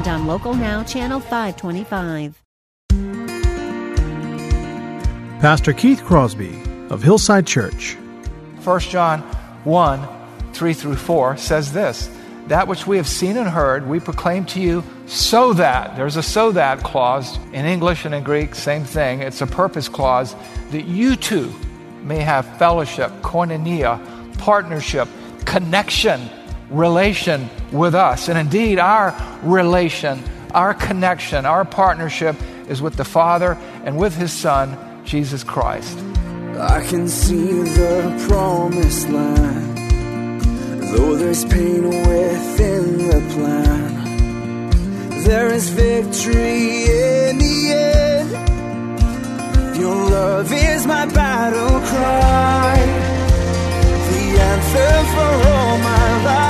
[0.00, 2.42] and on Local Now, Channel 525.
[5.40, 7.96] Pastor Keith Crosby of Hillside Church.
[8.64, 9.20] 1 John
[9.64, 10.08] 1
[10.52, 12.10] 3 through 4 says this
[12.48, 16.22] That which we have seen and heard, we proclaim to you so that, there's a
[16.22, 19.20] so that clause in English and in Greek, same thing.
[19.20, 20.34] It's a purpose clause
[20.70, 21.52] that you too
[22.02, 24.00] may have fellowship, koinonia,
[24.38, 25.08] partnership,
[25.44, 26.30] connection,
[26.70, 28.28] relation with us.
[28.28, 32.36] And indeed, our relation, our connection, our partnership
[32.68, 35.98] is with the Father and with His Son Jesus Christ.
[36.58, 39.78] I can see the promised land,
[40.92, 44.00] though there's pain within the plan.
[45.24, 48.30] There is victory in the end.
[49.76, 52.76] Your love is my battle cry,
[54.10, 56.49] the anthem for all my life.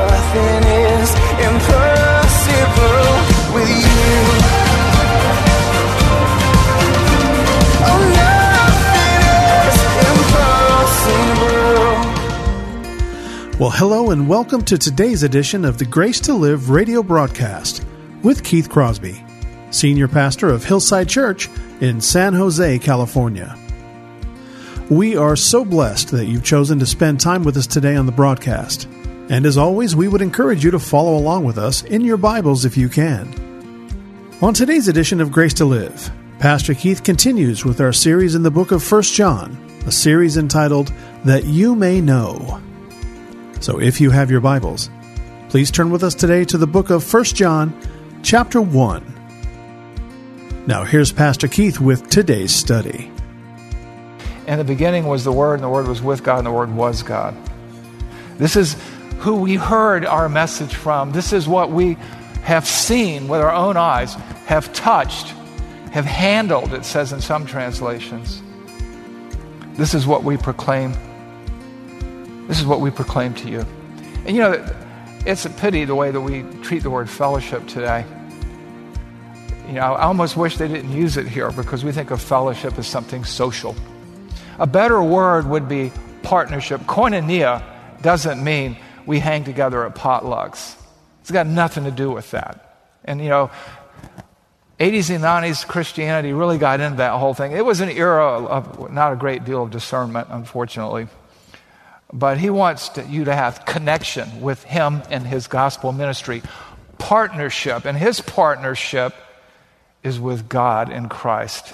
[13.61, 17.85] Well, hello and welcome to today's edition of the Grace to Live radio broadcast
[18.23, 19.23] with Keith Crosby,
[19.69, 21.47] Senior Pastor of Hillside Church
[21.79, 23.55] in San Jose, California.
[24.89, 28.11] We are so blessed that you've chosen to spend time with us today on the
[28.11, 28.85] broadcast.
[29.29, 32.65] And as always, we would encourage you to follow along with us in your Bibles
[32.65, 33.27] if you can.
[34.41, 36.09] On today's edition of Grace to Live,
[36.39, 39.55] Pastor Keith continues with our series in the book of 1 John,
[39.85, 40.91] a series entitled
[41.25, 42.59] That You May Know.
[43.61, 44.89] So if you have your Bibles,
[45.49, 47.79] please turn with us today to the book of 1 John,
[48.23, 50.63] chapter 1.
[50.65, 53.11] Now here's Pastor Keith with today's study.
[54.47, 56.73] In the beginning was the Word, and the Word was with God, and the Word
[56.73, 57.35] was God.
[58.39, 58.75] This is
[59.19, 61.11] who we heard our message from.
[61.11, 61.93] This is what we
[62.41, 64.15] have seen with our own eyes,
[64.47, 65.27] have touched,
[65.91, 68.41] have handled, it says in some translations.
[69.73, 70.95] This is what we proclaim.
[72.47, 73.65] This is what we proclaim to you.
[74.25, 74.65] And you know,
[75.25, 78.05] it's a pity the way that we treat the word fellowship today.
[79.67, 82.77] You know, I almost wish they didn't use it here because we think of fellowship
[82.77, 83.75] as something social.
[84.59, 85.91] A better word would be
[86.23, 86.81] partnership.
[86.81, 87.63] Koinonia
[88.01, 90.75] doesn't mean we hang together at potlucks.
[91.21, 92.89] It's got nothing to do with that.
[93.05, 93.51] And you know,
[94.79, 97.51] 80s and 90s Christianity really got into that whole thing.
[97.51, 101.07] It was an era of not a great deal of discernment, unfortunately.
[102.13, 106.41] But he wants to, you to have connection with him and his gospel ministry,
[106.97, 107.85] partnership.
[107.85, 109.13] And his partnership
[110.03, 111.73] is with God in Christ.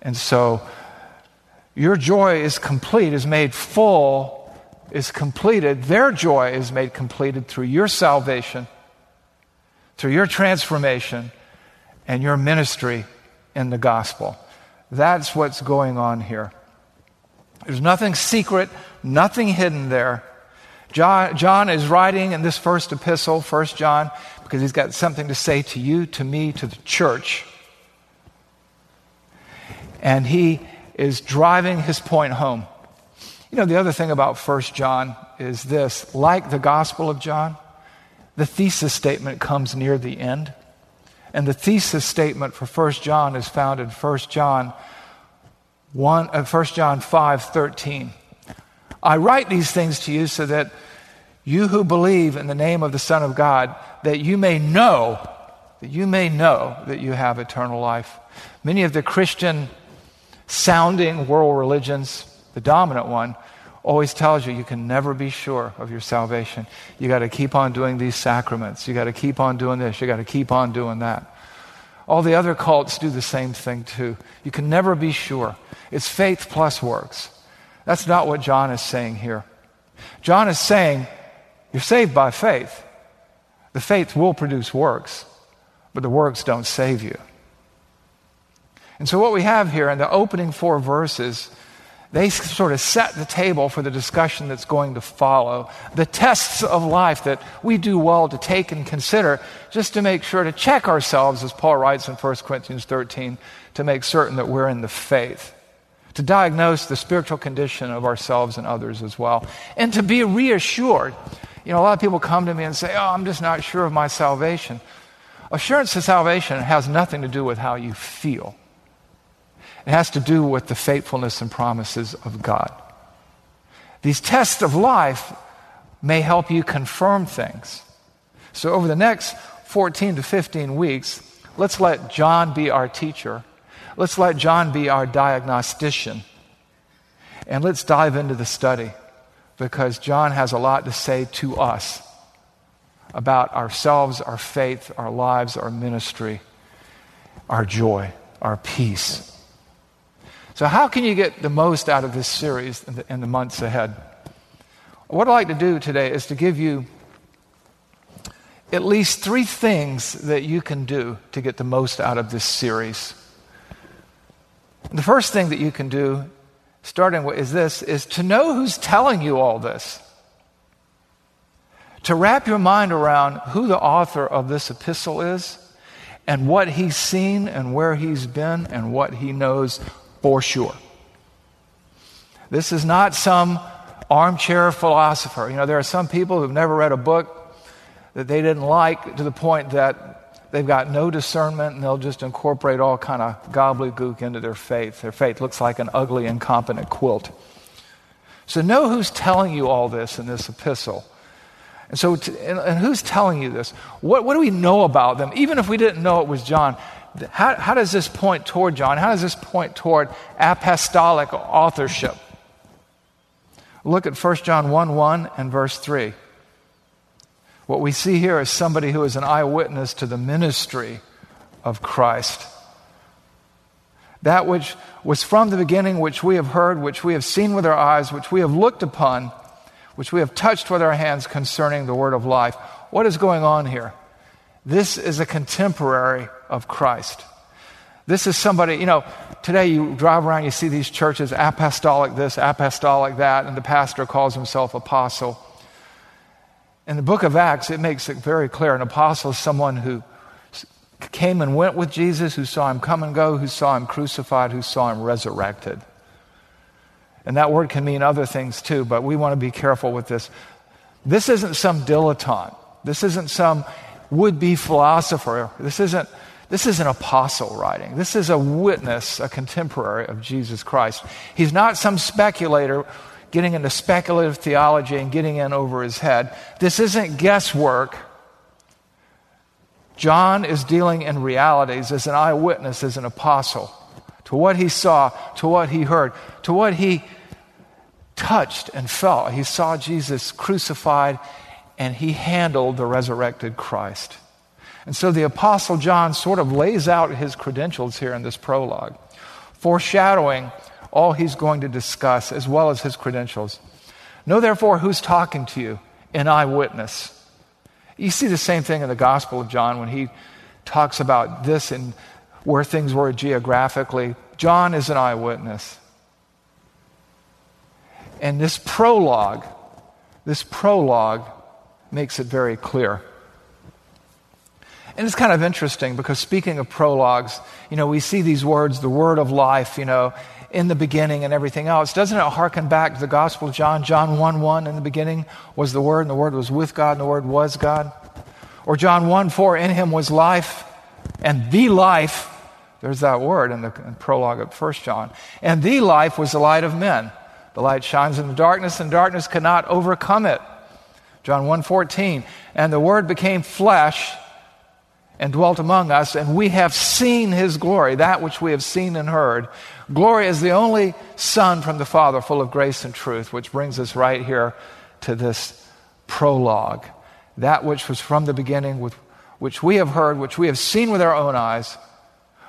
[0.00, 0.60] And so
[1.74, 4.52] your joy is complete, is made full,
[4.90, 5.84] is completed.
[5.84, 8.66] Their joy is made completed through your salvation,
[9.96, 11.30] through your transformation,
[12.06, 13.04] and your ministry
[13.54, 14.36] in the gospel.
[14.90, 16.52] That's what's going on here.
[17.64, 18.68] There's nothing secret,
[19.02, 20.22] nothing hidden there.
[20.92, 24.10] John, John, is writing in this first epistle, First John,
[24.42, 27.46] because he's got something to say to you, to me, to the church.
[30.02, 30.60] And he
[30.94, 32.66] is driving his point home.
[33.50, 37.56] You know, the other thing about First John is this like the Gospel of John,
[38.36, 40.52] the thesis statement comes near the end.
[41.34, 44.74] And the thesis statement for First John is found in First John
[45.92, 48.10] 1, uh, 1 John 5 13.
[49.02, 50.72] I write these things to you so that
[51.44, 55.18] you who believe in the name of the Son of God, that you may know,
[55.80, 58.18] that you may know that you have eternal life.
[58.62, 59.68] Many of the Christian
[60.46, 63.34] sounding world religions, the dominant one,
[63.82, 66.66] always tells you you can never be sure of your salvation.
[67.00, 68.86] You got to keep on doing these sacraments.
[68.86, 70.00] You got to keep on doing this.
[70.00, 71.36] You got to keep on doing that.
[72.06, 74.16] All the other cults do the same thing too.
[74.44, 75.56] You can never be sure.
[75.90, 77.30] It's faith plus works.
[77.84, 79.44] That's not what John is saying here.
[80.20, 81.06] John is saying
[81.72, 82.84] you're saved by faith.
[83.72, 85.24] The faith will produce works,
[85.94, 87.16] but the works don't save you.
[88.98, 91.50] And so, what we have here in the opening four verses,
[92.12, 95.70] they sort of set the table for the discussion that's going to follow.
[95.94, 99.40] The tests of life that we do well to take and consider
[99.70, 103.38] just to make sure to check ourselves, as Paul writes in 1 Corinthians 13,
[103.74, 105.54] to make certain that we're in the faith.
[106.14, 109.46] To diagnose the spiritual condition of ourselves and others as well.
[109.76, 111.14] And to be reassured.
[111.64, 113.64] You know, a lot of people come to me and say, Oh, I'm just not
[113.64, 114.80] sure of my salvation.
[115.50, 118.56] Assurance of salvation has nothing to do with how you feel.
[119.86, 122.72] It has to do with the faithfulness and promises of God.
[124.02, 125.32] These tests of life
[126.00, 127.82] may help you confirm things.
[128.52, 129.36] So, over the next
[129.66, 131.22] 14 to 15 weeks,
[131.56, 133.44] let's let John be our teacher.
[133.96, 136.22] Let's let John be our diagnostician.
[137.46, 138.92] And let's dive into the study
[139.58, 142.02] because John has a lot to say to us
[143.14, 146.40] about ourselves, our faith, our lives, our ministry,
[147.48, 149.28] our joy, our peace.
[150.54, 153.26] So, how can you get the most out of this series in the, in the
[153.26, 153.94] months ahead?
[155.08, 156.86] What I'd like to do today is to give you
[158.72, 162.44] at least three things that you can do to get the most out of this
[162.44, 163.14] series.
[164.90, 166.24] The first thing that you can do,
[166.82, 170.00] starting with, is this, is to know who's telling you all this.
[172.04, 175.58] To wrap your mind around who the author of this epistle is
[176.26, 179.80] and what he's seen and where he's been and what he knows
[180.20, 180.74] for sure.
[182.50, 183.58] This is not some
[184.10, 185.48] armchair philosopher.
[185.48, 187.56] You know, there are some people who've never read a book
[188.14, 190.11] that they didn't like to the point that
[190.52, 195.02] they've got no discernment and they'll just incorporate all kind of gobbledygook into their faith.
[195.02, 197.30] Their faith looks like an ugly, incompetent quilt.
[198.46, 201.04] So know who's telling you all this in this epistle.
[201.88, 203.70] And so, and, and, who's telling you this?
[204.00, 205.30] What, what do we know about them?
[205.34, 206.76] Even if we didn't know it was John,
[207.30, 208.96] how, how does this point toward John?
[208.96, 210.08] How does this point toward
[210.38, 212.16] apostolic authorship?
[213.84, 216.14] Look at 1 John 1 1 and verse 3.
[217.66, 221.00] What we see here is somebody who is an eyewitness to the ministry
[221.64, 222.46] of Christ.
[224.22, 224.74] That which
[225.04, 228.12] was from the beginning, which we have heard, which we have seen with our eyes,
[228.12, 229.32] which we have looked upon,
[229.96, 232.54] which we have touched with our hands concerning the word of life.
[232.90, 233.92] What is going on here?
[234.64, 237.24] This is a contemporary of Christ.
[238.06, 239.04] This is somebody, you know,
[239.42, 244.06] today you drive around, you see these churches, apostolic this, apostolic that, and the pastor
[244.06, 245.38] calls himself apostle.
[246.86, 250.02] In the book of Acts, it makes it very clear an apostle is someone who
[251.12, 254.50] came and went with Jesus, who saw him come and go, who saw him crucified,
[254.52, 255.80] who saw him resurrected.
[257.24, 260.08] And that word can mean other things too, but we want to be careful with
[260.08, 260.28] this.
[261.06, 262.56] This isn't some dilettante.
[262.84, 263.64] This isn't some
[264.10, 265.50] would be philosopher.
[265.58, 266.08] This isn't,
[266.48, 267.96] this is an apostle writing.
[267.96, 271.04] This is a witness, a contemporary of Jesus Christ.
[271.34, 272.84] He's not some speculator
[273.32, 276.34] getting into speculative theology and getting in over his head.
[276.60, 277.96] This isn't guesswork.
[279.96, 283.72] John is dealing in realities as an eyewitness, as an apostle,
[284.26, 286.12] to what he saw, to what he heard,
[286.44, 287.02] to what he
[288.14, 289.32] touched and felt.
[289.32, 291.18] He saw Jesus crucified
[291.78, 294.16] and he handled the resurrected Christ.
[294.84, 298.96] And so the Apostle John sort of lays out his credentials here in this prologue,
[299.54, 300.50] foreshadowing
[300.92, 303.58] all he's going to discuss as well as his credentials.
[304.26, 305.80] Know therefore who's talking to you,
[306.14, 307.18] an eyewitness.
[307.96, 310.08] You see the same thing in the Gospel of John when he
[310.64, 311.94] talks about this and
[312.44, 314.14] where things were geographically.
[314.36, 315.78] John is an eyewitness.
[318.20, 319.44] And this prologue,
[320.24, 321.28] this prologue
[321.90, 323.02] makes it very clear.
[324.96, 328.80] And it's kind of interesting because speaking of prologues, you know, we see these words,
[328.80, 330.12] the word of life, you know,
[330.52, 331.92] in the beginning and everything else.
[331.92, 333.82] Doesn't it harken back to the Gospel of John?
[333.82, 336.92] John 1 1, in the beginning was the Word, and the Word was with God,
[336.92, 337.92] and the Word was God.
[338.66, 340.64] Or John 1 4, in him was life,
[341.20, 342.28] and the life,
[342.80, 346.64] there's that word in the prologue of 1 John, and the life was the light
[346.64, 347.10] of men.
[347.54, 350.40] The light shines in the darkness, and darkness cannot overcome it.
[351.22, 354.12] John 1:14, and the word became flesh
[355.18, 358.96] and dwelt among us, and we have seen his glory, that which we have seen
[358.96, 359.48] and heard.
[359.92, 363.78] Glory is the only Son from the Father, full of grace and truth, which brings
[363.78, 364.54] us right here
[365.02, 365.66] to this
[366.06, 366.84] prologue.
[367.38, 368.78] That which was from the beginning,
[369.38, 371.76] which we have heard, which we have seen with our own eyes,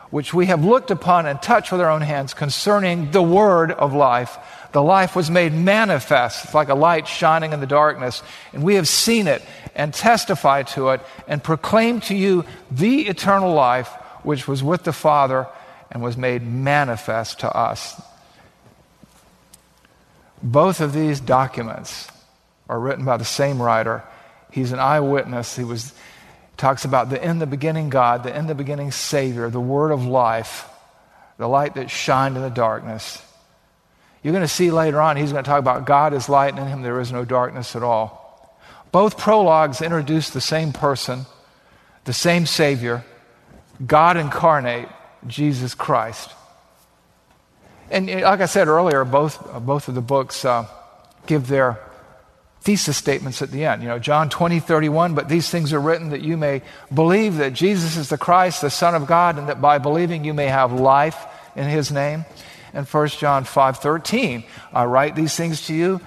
[0.10, 3.94] which we have looked upon and touched with our own hands concerning the word of
[3.94, 4.38] life.
[4.72, 6.54] The life was made manifest.
[6.54, 8.22] Like a light shining in the darkness.
[8.54, 9.42] And we have seen it
[9.74, 13.90] and testified to it and proclaimed to you the eternal life
[14.22, 15.48] which was with the Father
[15.94, 18.02] and was made manifest to us.
[20.42, 22.10] Both of these documents
[22.68, 24.04] are written by the same writer.
[24.52, 25.56] He's an eyewitness.
[25.56, 25.94] He was
[26.58, 30.06] talks about the in the beginning God, the in the beginning Savior, the Word of
[30.06, 30.68] life,
[31.38, 33.22] the light that shined in the darkness.
[34.22, 36.60] You're going to see later on, he's going to talk about God is light, and
[36.60, 38.56] in him there is no darkness at all.
[38.92, 41.26] Both prologues introduce the same person,
[42.06, 43.04] the same Savior,
[43.86, 44.88] God incarnate,
[45.27, 46.32] Jesus Christ.
[47.89, 50.65] And like I said earlier, both, both of the books uh,
[51.27, 51.80] give their
[52.62, 53.84] thesis statements at the end.
[53.84, 56.62] You know, John 20, 31, but these things are written that you may
[56.94, 60.34] believe that Jesus is the Christ, the Son of God, and that by believing you
[60.34, 61.25] may have life
[61.56, 62.25] in his name.
[62.74, 66.01] And 1 John 5, 13, I write these things to you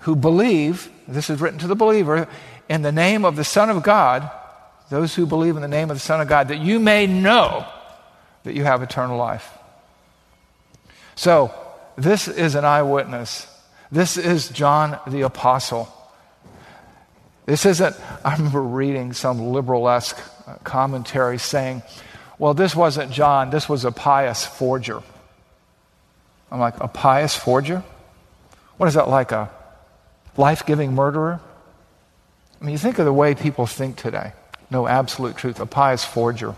[0.00, 2.28] who believe, this is written to the believer,
[2.68, 4.30] in the name of the Son of God,
[4.90, 7.66] those who believe in the name of the Son of God, that you may know
[8.44, 9.50] that you have eternal life.
[11.16, 11.54] So,
[11.96, 13.46] this is an eyewitness
[13.94, 15.88] this is John the Apostle.
[17.46, 21.84] This isn't, I remember reading some liberal esque uh, commentary saying,
[22.36, 25.00] well, this wasn't John, this was a pious forger.
[26.50, 27.84] I'm like, a pious forger?
[28.78, 29.48] What is that like, a
[30.36, 31.40] life giving murderer?
[32.60, 34.32] I mean, you think of the way people think today.
[34.70, 36.56] No absolute truth, a pious forger.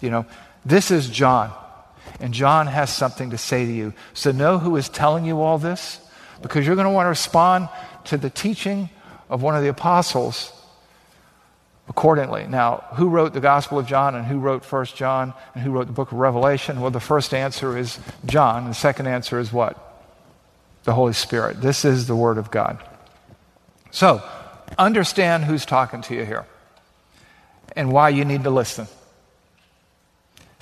[0.00, 0.26] You know,
[0.66, 1.52] this is John,
[2.20, 3.94] and John has something to say to you.
[4.14, 6.00] So, know who is telling you all this?
[6.42, 7.68] because you're going to want to respond
[8.04, 8.88] to the teaching
[9.28, 10.52] of one of the apostles
[11.88, 12.46] accordingly.
[12.46, 15.86] Now, who wrote the Gospel of John and who wrote First John and who wrote
[15.86, 16.80] the book of Revelation?
[16.80, 18.66] Well, the first answer is John.
[18.66, 19.82] The second answer is what?
[20.84, 21.60] The Holy Spirit.
[21.60, 22.82] This is the Word of God.
[23.90, 24.22] So,
[24.78, 26.44] understand who's talking to you here
[27.74, 28.86] and why you need to listen.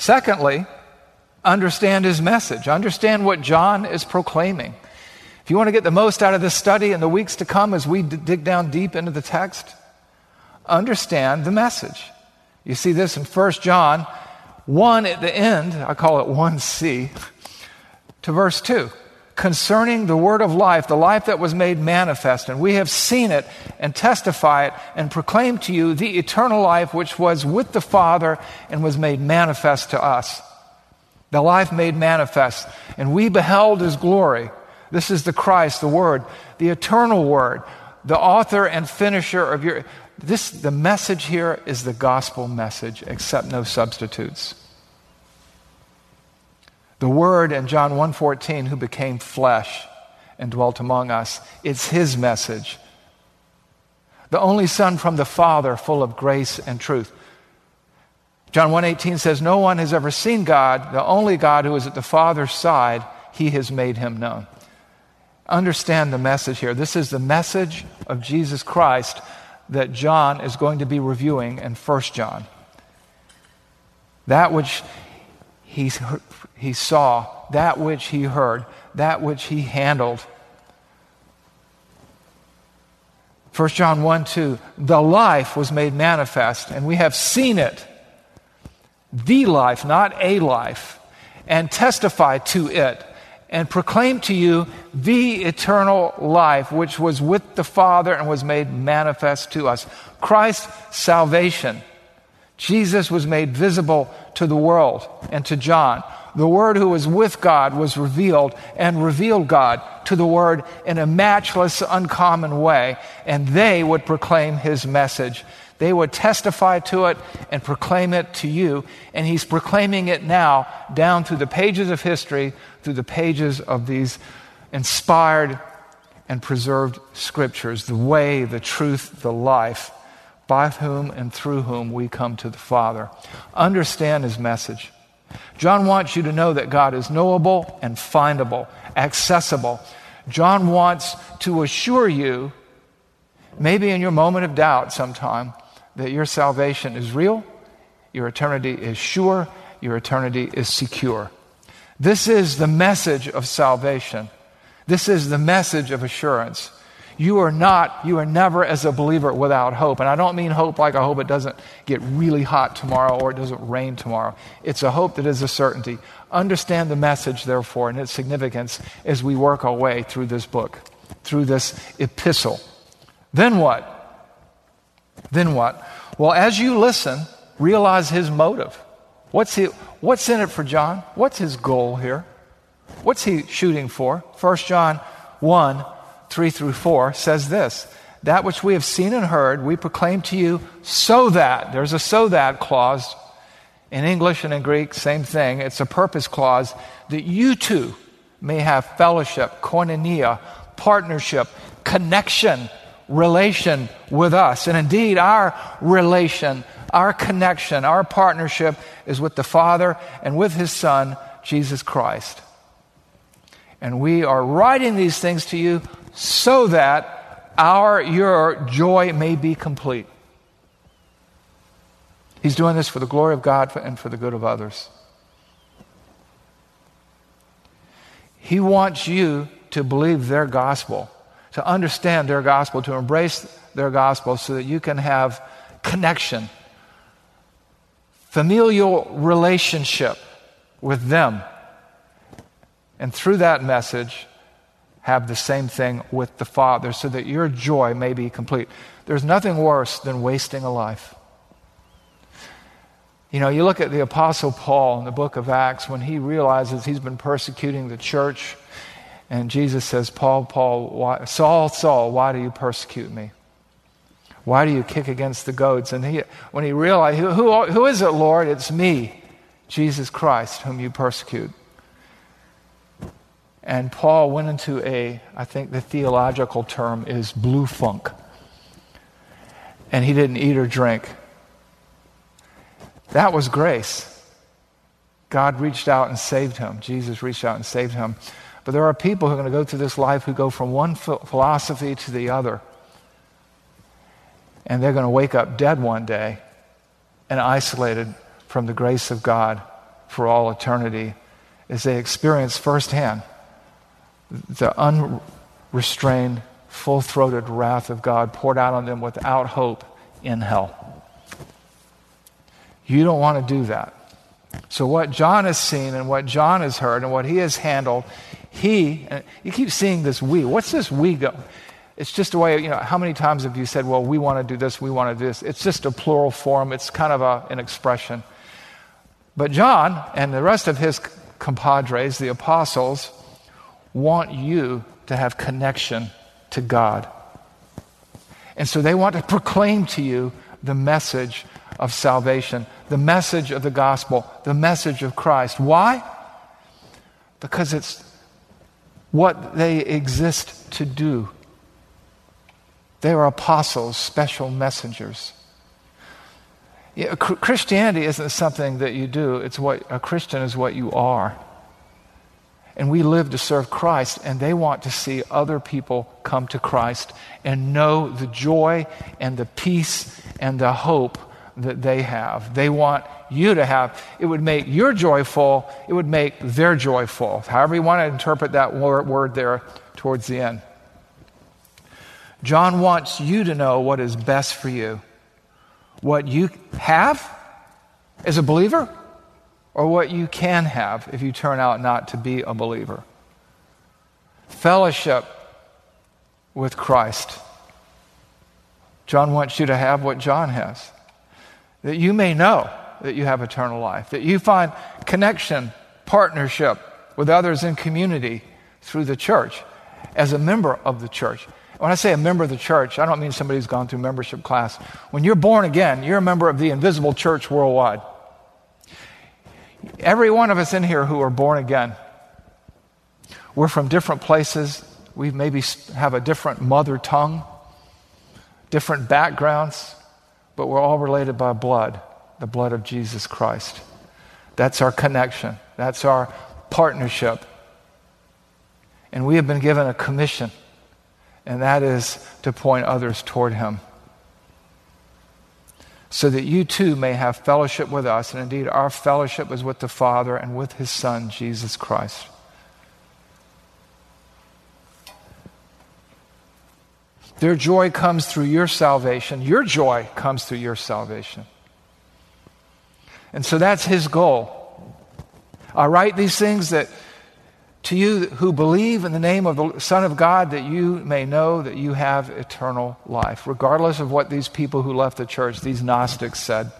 [0.05, 0.67] Secondly,
[1.43, 2.69] understand his message.
[2.69, 4.75] Understand what John is proclaiming.
[5.43, 7.47] If you want to get the most out of this study in the weeks to
[7.47, 9.67] come as we d- dig down deep into the text,
[10.67, 12.05] understand the message.
[12.65, 14.07] You see this in 1 John
[14.67, 17.09] 1 at the end, I call it 1c,
[18.21, 18.91] to verse 2.
[19.35, 23.31] Concerning the word of life, the life that was made manifest, and we have seen
[23.31, 23.47] it
[23.79, 28.39] and testify it and proclaim to you the eternal life which was with the Father
[28.71, 30.41] and was made manifest to us.
[31.33, 34.51] The life made manifest, and we beheld his glory
[34.95, 36.23] this is the Christ, the Word,
[36.59, 37.63] the eternal Word,
[38.05, 39.85] the author and finisher of your.
[40.19, 44.55] This, the message here is the gospel message, except no substitutes.
[47.05, 49.87] The Word in John 1:14, who became flesh
[50.39, 52.79] and dwelt among us, it's His message.
[54.31, 57.13] The only Son from the Father, full of grace and truth.
[58.53, 61.95] John 1:18 says, "No one has ever seen God, the only God who is at
[61.95, 64.47] the Father's side, He has made Him known."
[65.47, 66.73] Understand the message here.
[66.73, 69.21] This is the message of Jesus Christ
[69.69, 72.47] that John is going to be reviewing in 1 John.
[74.27, 74.83] That which
[75.75, 75.91] he,
[76.57, 78.65] he saw, that which he heard,
[78.95, 80.25] that which he handled.
[83.57, 87.85] 1 John 1 2, the life was made manifest, and we have seen it.
[89.13, 91.01] The life, not a life,
[91.49, 93.05] and testify to it
[93.51, 98.73] and proclaim to you the eternal life which was with the Father and was made
[98.73, 99.87] manifest to us.
[100.21, 101.81] Christ's salvation.
[102.57, 106.03] Jesus was made visible to the world and to John.
[106.37, 110.99] The Word who was with God was revealed and revealed God to the Word in
[110.99, 115.45] a matchless, uncommon way, and they would proclaim His message.
[115.79, 117.19] They would testify to it
[117.51, 122.03] and proclaim it to you, and He's proclaiming it now down through the pages of
[122.03, 124.19] history through the pages of these
[124.73, 125.59] inspired
[126.29, 129.91] and preserved scriptures, the way, the truth, the life,
[130.47, 133.11] by whom and through whom we come to the Father.
[133.55, 134.93] Understand his message.
[135.59, 139.81] John wants you to know that God is knowable and findable, accessible.
[140.29, 142.53] John wants to assure you,
[143.59, 145.53] maybe in your moment of doubt sometime,
[145.97, 147.45] that your salvation is real,
[148.13, 149.49] your eternity is sure,
[149.81, 151.31] your eternity is secure.
[151.99, 154.29] This is the message of salvation.
[154.87, 156.71] This is the message of assurance.
[157.17, 160.01] You are not, you are never as a believer without hope.
[160.01, 161.57] And I don't mean hope like I hope it doesn't
[161.87, 164.35] get really hot tomorrow or it doesn't rain tomorrow.
[164.63, 165.99] It's a hope that is a certainty.
[166.33, 170.81] Understand the message, therefore, and its significance as we work our way through this book,
[171.23, 172.61] through this epistle.
[173.33, 173.91] Then what?
[175.31, 175.87] Then what?
[176.19, 177.21] Well, as you listen,
[177.59, 178.75] realize his motive.
[179.31, 179.67] What's, he,
[180.01, 180.99] what's in it for John?
[181.15, 182.25] What's his goal here?
[183.03, 184.19] What's he shooting for?
[184.41, 184.97] 1 John
[185.41, 185.85] 1
[186.35, 187.87] 3 through 4 says this
[188.25, 191.99] That which we have seen and heard, we proclaim to you so that, there's a
[191.99, 193.15] so that clause.
[193.93, 195.61] In English and in Greek, same thing.
[195.61, 196.75] It's a purpose clause
[197.11, 197.95] that you too
[198.41, 200.41] may have fellowship, koinonia,
[200.75, 201.47] partnership,
[201.85, 202.69] connection,
[203.09, 204.67] relation with us.
[204.67, 208.75] And indeed, our relation, our connection, our partnership
[209.07, 212.43] is with the Father and with His Son, Jesus Christ.
[213.81, 215.81] And we are writing these things to you
[216.15, 220.07] so that our your joy may be complete.
[222.43, 224.89] He's doing this for the glory of God and for the good of others.
[228.39, 231.11] He wants you to believe their gospel,
[231.53, 233.41] to understand their gospel, to embrace
[233.75, 235.43] their gospel so that you can have
[235.83, 236.51] connection,
[238.29, 240.19] familial relationship
[240.83, 241.43] with them.
[242.99, 244.27] And through that message,
[245.05, 248.69] have the same thing with the Father so that your joy may be complete.
[249.05, 251.15] There's nothing worse than wasting a life.
[253.31, 256.19] You know, you look at the Apostle Paul in the book of Acts when he
[256.19, 258.57] realizes he's been persecuting the church,
[259.29, 263.33] and Jesus says, Paul, Paul, why, Saul, Saul, why do you persecute me?
[264.45, 265.93] Why do you kick against the goads?
[265.93, 268.49] And he, when he realized, who, who, who is it, Lord?
[268.49, 269.23] It's me,
[269.69, 271.51] Jesus Christ, whom you persecute.
[273.67, 278.11] And Paul went into a, I think the theological term is blue funk.
[279.91, 281.09] And he didn't eat or drink.
[283.13, 284.11] That was grace.
[285.31, 286.79] God reached out and saved him.
[286.81, 288.17] Jesus reached out and saved him.
[288.65, 290.73] But there are people who are going to go through this life who go from
[290.73, 292.61] one philosophy to the other.
[294.67, 296.39] And they're going to wake up dead one day
[297.31, 298.15] and isolated
[298.47, 299.63] from the grace of God
[300.09, 301.15] for all eternity
[301.71, 303.23] as they experience firsthand
[304.31, 309.85] the unrestrained, full throated wrath of God poured out on them without hope
[310.23, 311.03] in hell.
[312.87, 313.95] You don't want to do that.
[314.69, 318.05] So, what John has seen and what John has heard and what he has handled,
[318.51, 319.07] he,
[319.43, 320.45] you keep seeing this we.
[320.45, 321.35] What's this we go?
[321.97, 324.47] It's just a way, you know, how many times have you said, well, we want
[324.47, 325.43] to do this, we want to do this?
[325.43, 328.25] It's just a plural form, it's kind of a, an expression.
[329.37, 331.01] But John and the rest of his
[331.39, 333.11] compadres, the apostles,
[333.95, 336.11] want you to have connection
[336.51, 337.09] to God.
[338.57, 341.47] And so they want to proclaim to you the message
[341.79, 345.59] of salvation, the message of the gospel, the message of Christ.
[345.59, 346.03] Why?
[347.41, 348.05] Because it's
[349.11, 351.29] what they exist to do.
[353.01, 355.33] They are apostles, special messengers.
[357.19, 361.37] Christianity isn't something that you do, it's what a Christian is what you are
[362.77, 366.59] and we live to serve Christ, and they want to see other people come to
[366.59, 367.13] Christ
[367.45, 368.87] and know the joy
[369.21, 371.19] and the peace and the hope
[371.57, 372.55] that they have.
[372.55, 374.03] They want you to have.
[374.19, 377.41] It would make your joy full, it would make their joy full.
[377.41, 379.63] However, you want to interpret that word there
[379.97, 380.63] towards the end.
[382.43, 385.01] John wants you to know what is best for you.
[386.03, 387.27] What you have
[388.25, 388.89] as a believer
[389.75, 393.03] or what you can have if you turn out not to be a believer.
[394.49, 395.27] Fellowship
[396.55, 397.39] with Christ.
[399.07, 400.91] John wants you to have what John has.
[401.83, 402.71] That you may know
[403.03, 404.73] that you have eternal life, that you find
[405.05, 405.73] connection,
[406.07, 406.79] partnership
[407.17, 408.43] with others in community
[408.81, 409.63] through the church
[410.15, 411.47] as a member of the church.
[411.79, 413.99] When I say a member of the church, I don't mean somebody who's gone through
[413.99, 414.77] membership class.
[415.11, 418.01] When you're born again, you're a member of the invisible church worldwide.
[419.99, 421.97] Every one of us in here who are born again,
[423.55, 424.85] we're from different places.
[425.15, 425.63] We maybe
[425.95, 427.43] have a different mother tongue,
[428.71, 429.95] different backgrounds,
[430.57, 432.01] but we're all related by blood,
[432.41, 433.81] the blood of Jesus Christ.
[434.57, 436.33] That's our connection, that's our
[436.71, 437.45] partnership.
[439.13, 440.51] And we have been given a commission,
[441.47, 443.79] and that is to point others toward Him
[446.15, 448.35] so that you too may have fellowship with us.
[448.35, 452.29] And indeed, our fellowship is with the Father and with His Son, Jesus Christ.
[457.41, 459.43] Their joy comes through your salvation.
[459.43, 461.47] Your joy comes through your salvation.
[463.33, 464.97] And so that's his goal.
[465.75, 466.89] I write these things that
[467.85, 471.27] to you who believe in the name of the Son of God, that you may
[471.27, 475.61] know that you have eternal life, regardless of what these people who left the church,
[475.61, 476.73] these Gnostics, said,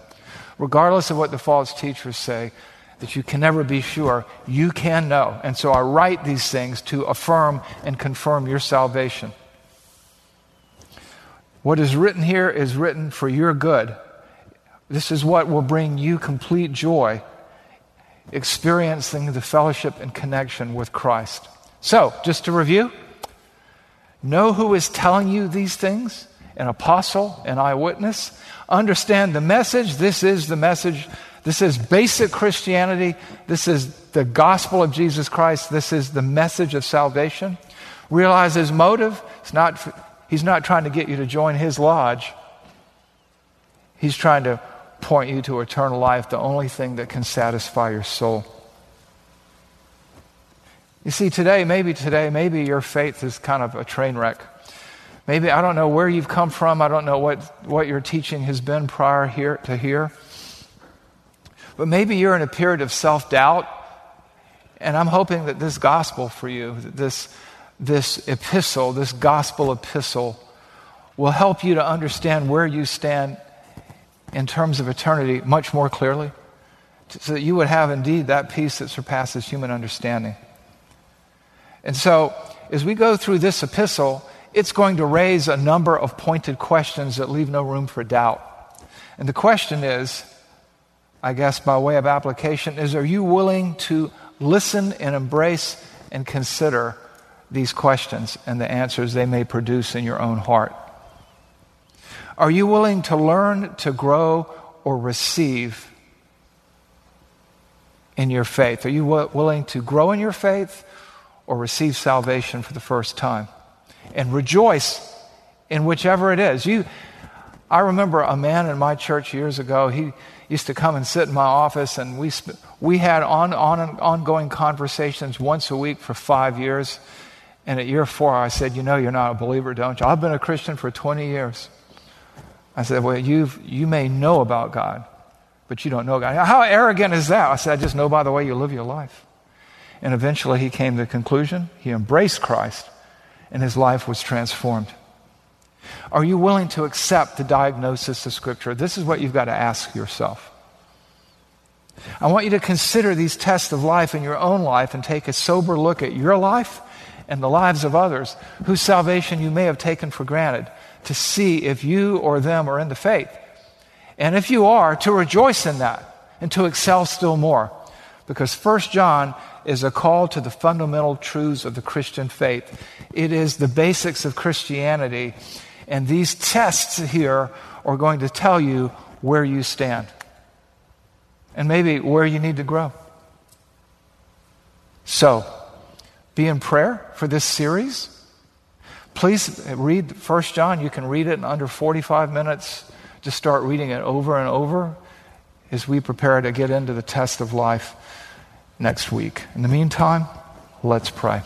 [0.57, 2.51] regardless of what the false teachers say,
[2.99, 5.39] that you can never be sure, you can know.
[5.43, 9.31] And so I write these things to affirm and confirm your salvation.
[11.61, 13.95] What is written here is written for your good.
[14.89, 17.21] This is what will bring you complete joy
[18.35, 21.47] experiencing the fellowship and connection with Christ.
[21.79, 22.91] So, just to review,
[24.21, 28.37] know who is telling you these things an apostle, an eyewitness.
[28.69, 29.97] Understand the message.
[29.97, 31.07] This is the message.
[31.43, 33.15] This is basic Christianity.
[33.47, 35.69] This is the gospel of Jesus Christ.
[35.69, 37.57] This is the message of salvation.
[38.09, 39.21] Realize his motive.
[39.41, 39.79] It's not,
[40.29, 42.31] he's not trying to get you to join his lodge,
[43.97, 44.59] he's trying to
[45.05, 48.43] point you to eternal life, the only thing that can satisfy your soul.
[51.03, 54.41] You see, today, maybe today, maybe your faith is kind of a train wreck.
[55.27, 56.81] Maybe I don't know where you've come from.
[56.81, 60.11] I don't know what, what your teaching has been prior here to here.
[61.77, 63.67] But maybe you're in a period of self doubt.
[64.77, 67.29] And I'm hoping that this gospel for you, this,
[67.79, 70.39] this epistle, this gospel epistle,
[71.15, 73.37] will help you to understand where you stand
[74.35, 76.29] in terms of eternity much more clearly,
[77.07, 80.35] so that you would have indeed that peace that surpasses human understanding.
[81.85, 82.33] And so,
[82.69, 87.15] as we go through this epistle, it's going to raise a number of pointed questions
[87.15, 88.41] that leave no room for doubt.
[89.17, 90.25] And the question is,
[91.23, 96.27] I guess by way of application, is are you willing to listen and embrace and
[96.27, 96.97] consider
[97.49, 100.75] these questions and the answers they may produce in your own heart?
[102.37, 105.89] Are you willing to learn, to grow, or receive
[108.17, 108.85] in your faith?
[108.85, 110.85] Are you w- willing to grow in your faith
[111.47, 113.47] or receive salvation for the first time?
[114.13, 115.13] And rejoice
[115.69, 116.65] in whichever it is.
[116.65, 116.85] You,
[117.69, 120.11] I remember a man in my church years ago, he
[120.49, 123.79] used to come and sit in my office, and we, sp- we had on, on,
[123.99, 126.99] ongoing conversations once a week for five years.
[127.65, 130.05] And at year four, I said, You know, you're not a believer, don't you?
[130.05, 131.69] I've been a Christian for 20 years.
[132.75, 135.05] I said, Well, you you may know about God,
[135.67, 136.35] but you don't know God.
[136.45, 137.51] How arrogant is that?
[137.51, 139.25] I said, I just know by the way you live your life.
[140.01, 142.89] And eventually he came to the conclusion, he embraced Christ,
[143.51, 144.87] and his life was transformed.
[146.11, 148.75] Are you willing to accept the diagnosis of Scripture?
[148.75, 150.51] This is what you've got to ask yourself.
[152.19, 155.27] I want you to consider these tests of life in your own life and take
[155.27, 156.81] a sober look at your life
[157.27, 158.35] and the lives of others
[158.65, 160.67] whose salvation you may have taken for granted
[161.05, 163.29] to see if you or them are in the faith.
[164.17, 167.71] And if you are, to rejoice in that and to excel still more.
[168.27, 172.81] Because First John is a call to the fundamental truths of the Christian faith.
[173.13, 175.33] It is the basics of Christianity.
[175.87, 177.51] And these tests here
[177.83, 178.87] are going to tell you
[179.21, 180.07] where you stand
[181.55, 182.91] and maybe where you need to grow.
[185.05, 185.45] So,
[186.33, 188.09] be in prayer for this series.
[189.15, 190.81] Please read 1 John.
[190.81, 192.83] You can read it in under 45 minutes.
[193.21, 194.93] Just start reading it over and over
[195.71, 197.95] as we prepare to get into the test of life
[198.77, 199.43] next week.
[199.55, 200.25] In the meantime,
[200.83, 201.41] let's pray.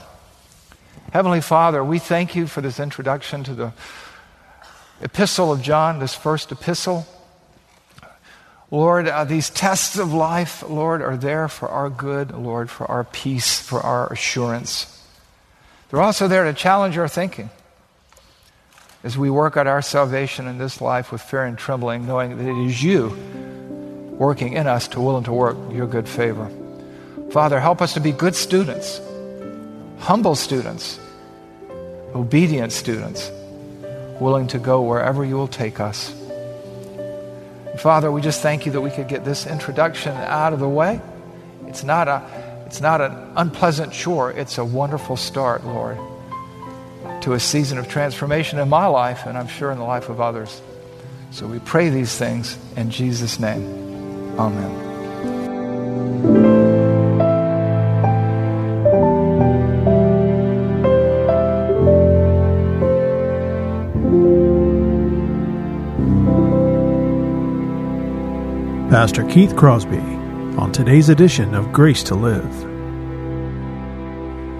[1.13, 3.73] Heavenly Father, we thank you for this introduction to the
[5.01, 7.05] epistle of John, this first epistle.
[8.71, 13.03] Lord, uh, these tests of life, Lord, are there for our good, Lord, for our
[13.03, 14.95] peace, for our assurance.
[15.89, 17.51] They're also there to challenge our thinking
[19.03, 22.47] as we work out our salvation in this life with fear and trembling, knowing that
[22.47, 23.09] it is you
[24.17, 26.51] working in us to will and to work your good favor.
[27.31, 28.99] Father, help us to be good students,
[29.99, 30.99] humble students,
[32.13, 33.31] obedient students,
[34.19, 36.13] willing to go wherever you will take us.
[37.77, 40.99] Father, we just thank you that we could get this introduction out of the way.
[41.67, 45.97] It's not, a, it's not an unpleasant chore, it's a wonderful start, Lord
[47.21, 50.21] to a season of transformation in my life, and I'm sure in the life of
[50.21, 50.61] others.
[51.31, 54.39] So we pray these things in Jesus' name.
[54.39, 54.89] Amen.
[68.89, 69.99] Pastor Keith Crosby
[70.57, 72.78] on today's edition of Grace to Live.